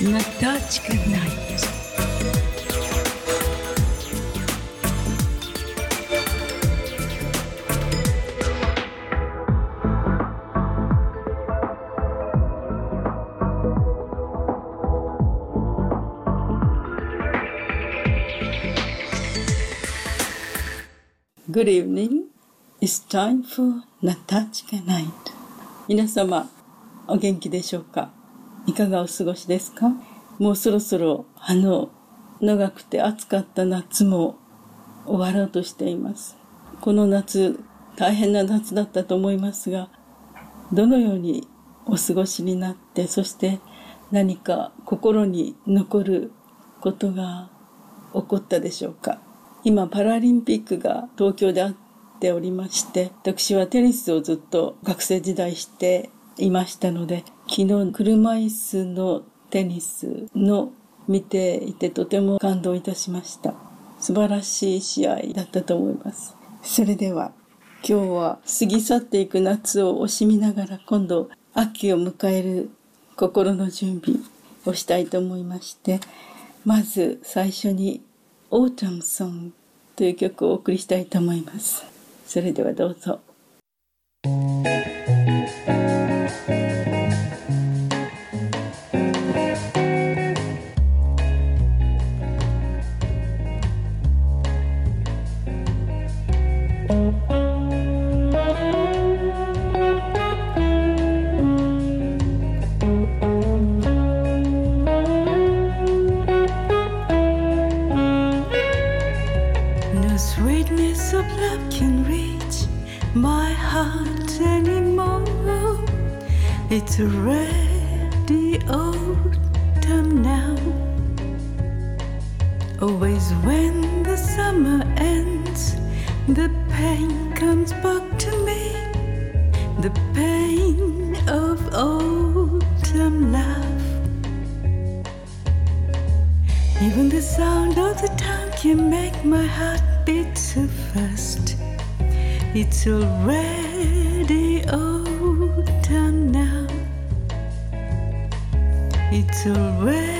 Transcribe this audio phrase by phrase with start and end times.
[0.00, 1.60] Natachka Night.
[21.50, 22.30] Good evening.
[22.80, 25.30] It's time for Natachka Night.
[25.90, 26.48] 皆様、
[27.10, 28.12] お元気でしょうか？
[28.66, 29.90] いかがお過ごしですか？
[30.38, 31.90] もうそろそろ、あの、
[32.40, 34.36] 長くて暑かった夏も
[35.06, 36.36] 終わろうとしています。
[36.80, 37.58] この夏、
[37.96, 39.90] 大変な夏だったと思いますが、
[40.72, 41.48] どのように
[41.84, 43.58] お過ごしになって、そして
[44.12, 46.32] 何か心に残る
[46.80, 47.50] ことが
[48.14, 49.18] 起こったでしょうか？
[49.64, 51.74] 今パラリンピックが東京であっ
[52.20, 56.08] ておりまして私はテニスをずっと学生時代して
[56.40, 60.72] いましたので昨日車椅子のテニスの
[61.08, 63.54] 見ていてとても感動いたしました
[64.00, 67.32] 素晴らしい試合だったと思いますそれでは
[67.82, 72.70] 今日は過ぎ去っていく夏を惜しみながら今度秋を迎える
[73.16, 74.20] 心の準備
[74.66, 76.00] をしたいと思いまして
[76.64, 78.02] まず最初に
[78.50, 79.50] Autumn Song
[79.96, 81.84] という曲をお送りしたいと思います。
[82.26, 83.20] それではどうぞ。
[116.72, 120.56] It's already autumn now.
[122.80, 125.74] Always when the summer ends,
[126.28, 128.72] the pain comes back to me.
[129.80, 133.82] The pain of autumn love.
[136.80, 141.56] Even the sound of the tongue can make my heart beat so fast.
[142.54, 146.66] It's already autumn now.
[149.12, 150.19] It's already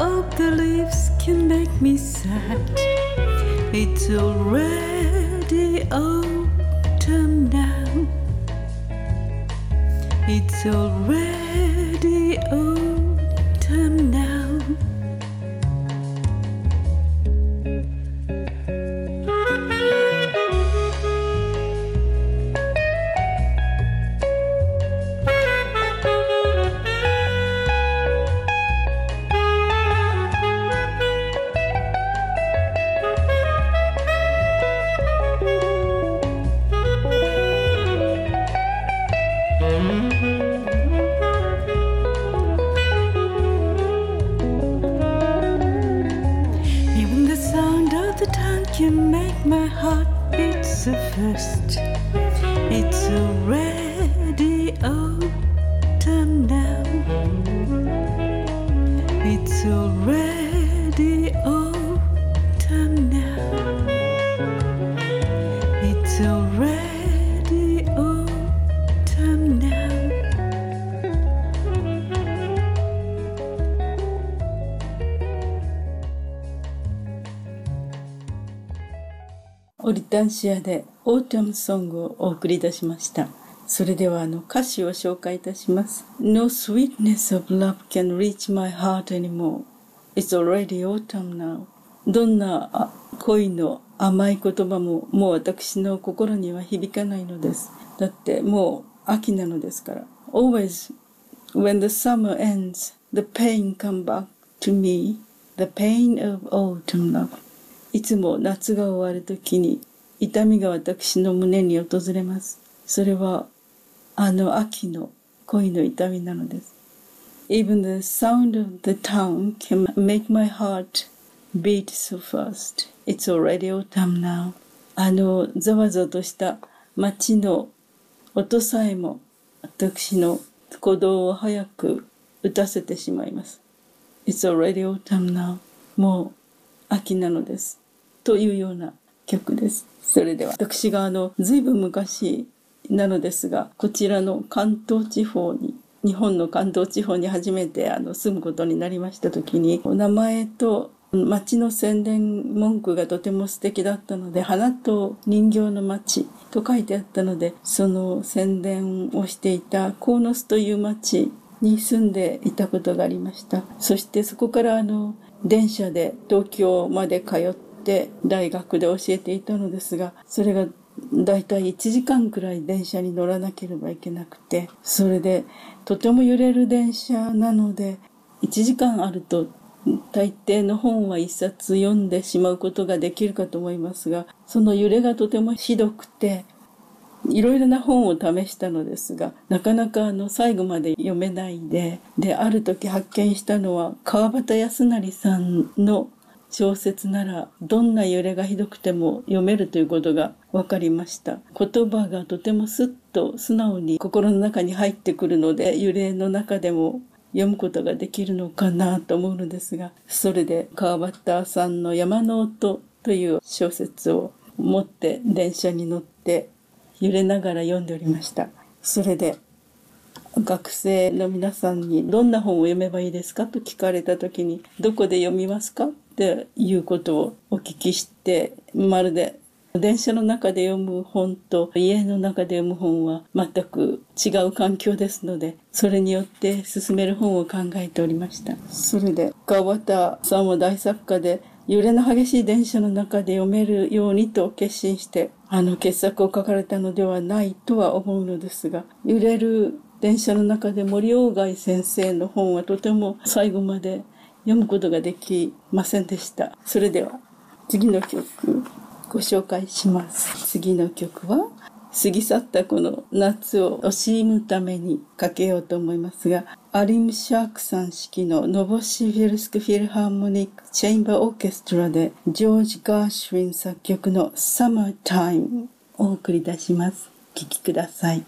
[0.00, 2.58] of the leaves can make me sad.
[3.72, 8.06] It's already autumn now.
[10.26, 11.39] It's already
[50.80, 51.78] beat so fast.
[52.70, 56.82] It's already autumn now.
[59.22, 59.99] It's already
[79.82, 83.28] オリタンシア」で「オータムソング」をお送りいたしました
[83.66, 89.62] それではあの歌詞を紹介いたします No sweetness of love can reach my heart anymore
[90.16, 91.60] It's already autumn now
[92.06, 100.06] どんな恋の甘い言葉ももう私の心には響かないのですだってもう秋なのですから。
[100.32, 100.92] Always,
[101.54, 104.26] when the summer ends, the pain come back
[104.60, 105.16] to me,
[105.56, 107.30] the pain of autumn love.
[107.92, 109.80] いつも夏が終わるときに
[110.20, 112.60] 痛みが私の胸に訪れます。
[112.86, 113.46] それは
[114.16, 115.10] あの秋の
[115.46, 116.74] 恋の痛みなのです。
[117.48, 121.08] Even the sound of the town can make my heart
[121.56, 122.88] beat so fast.
[123.06, 124.52] It's already autumn now.
[124.94, 126.58] あのざわざわとした
[126.94, 127.68] 街の
[128.34, 129.20] 音さえも
[129.62, 130.40] 私の
[130.70, 132.06] 鼓動を早く
[132.42, 133.60] 打たせてしまいます。
[134.26, 135.56] It's already autumn now.
[135.96, 136.39] もう
[136.90, 137.80] 秋なのです。
[138.22, 138.92] というような
[139.26, 139.86] 曲です。
[140.02, 142.46] それでは私があの随分昔
[142.90, 163.64] なのですがこちらの関東地方に日本の関東地方に初めてあの住むことになりました時にお名前と町の宣伝文句がとても素敵だったので花と人形の町と書いてあったのでその宣伝をしていた鴻巣という町に住んでいたことがありました。
[163.78, 165.14] そしてそこからあの
[165.44, 170.66] 電車で東京まで通って大学で教えていたのですがそれが
[171.12, 175.44] だいたい1時間くらい電車に乗らなければいけなくてそれで
[175.84, 177.98] とても揺れる電車なので
[178.42, 179.48] 1時間あると
[180.12, 186.44] 大抵の本は一冊読んでしまうことができるかと思いますがその揺れがとてもひどくて
[187.28, 196.08] いろいろな本を試したのですがなかなかあの最後まで読めないでである時発見したのは川端康成さんの
[196.50, 201.38] 小説ならどんな揺れがひどくても読めるということが分かりました。
[201.56, 207.02] 言葉がとてもスッと素直に心の中に入ってくるので揺れの中でも
[207.32, 216.50] 読むことができるのかなと思うのですがそれで川端さんの「山の音」という小説を持って電車に乗って
[217.00, 218.48] 揺れながら読んでおりました。
[218.82, 219.36] それで
[220.36, 225.86] 学生の皆さんにどんな本を読めばいいですかと聞かれた時にどこで読みますか？
[225.86, 229.40] っていうことをお聞きしてまるで
[229.72, 238.56] 電車の中で読む本と家の中で読む本は全く違う環境ですのでそれによって進める本を考えておりました。
[238.68, 254.02] それで川端さんは大作家で揺れの激しい電車の中で読めるようにと決心してあの傑作を書かれたのではないとは思うのですが揺れる電車の中で森鴎外先生の本はとても最後まで
[254.44, 256.56] 読むことができませんでした。
[256.64, 257.20] それでは
[257.68, 258.24] 次の曲
[259.10, 260.46] ご紹介します。
[260.46, 261.50] 次の曲は
[261.92, 277.10] 過ぎ去ったこの夏を惜しむためにかけようと思いますがアリム・シャークさん指揮のノボシヴィルスク・フィルハーモニック・チェインバー・オーケストラでジョージ・ガーシュウィン作曲の「サマータイム」をお送り出します。
[277.34, 278.24] 聴きください。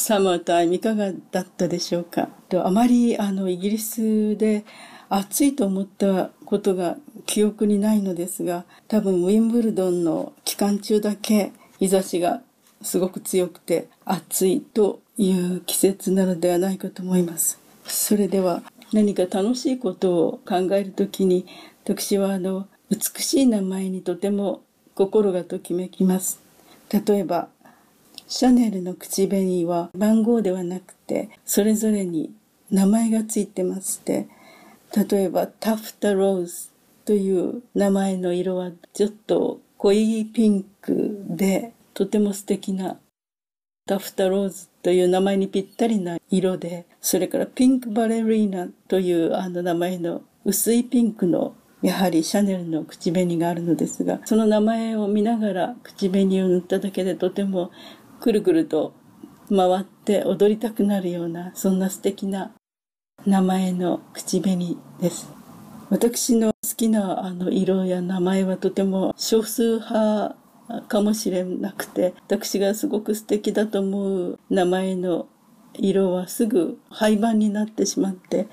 [0.00, 4.64] サマータイムいかがだったでしょうかとあまりあのイギリスで
[5.10, 12.40] 暑いと思ったことが記憶にないのですが多分ウィンブルドンの期間中だけ日差しが
[12.80, 17.60] すごく強くて暑いという季節なのではないかと思います。
[17.84, 18.62] それでは
[18.94, 21.46] 何か楽しいことを考えるときに
[21.84, 24.62] 私はあの美しい名前にとても
[24.94, 26.40] 心がときめきます。
[26.90, 27.48] 例えば
[28.30, 32.32] シャネルの口紅は番号ではなくてそれぞれに
[32.70, 34.28] 名前がついてまして
[34.96, 36.70] 例えばタフタローズ
[37.04, 42.98] という名前の色はちょっと濃いピンクでとても素敵な
[43.86, 57.72] タフタローズという名前にぴったりな色で、それからピンクバレリーナというあの名前の薄いピンクのやはりシャネルの口紅があるのですが、その名前を見ながら口紅を塗っただけでとても
[58.20, 58.92] くるくると
[59.48, 62.52] 回って踊りたくなるような、そんな素敵な
[63.26, 65.28] 名前の口紅です。
[65.88, 70.36] 私の好きなあの色や名前はとても少数派
[70.86, 75.26] かもしれなくて、私がすごく素敵だと思う名前の
[75.74, 78.46] 色はすぐ廃盤になってしまって、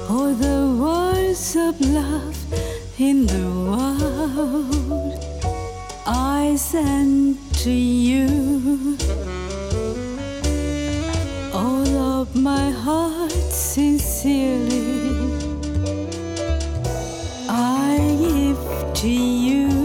[0.09, 2.37] all the words of love
[2.99, 5.19] in the world.
[6.07, 8.97] I send to you
[11.53, 11.89] all
[12.21, 15.28] of my heart sincerely.
[18.99, 19.78] to you.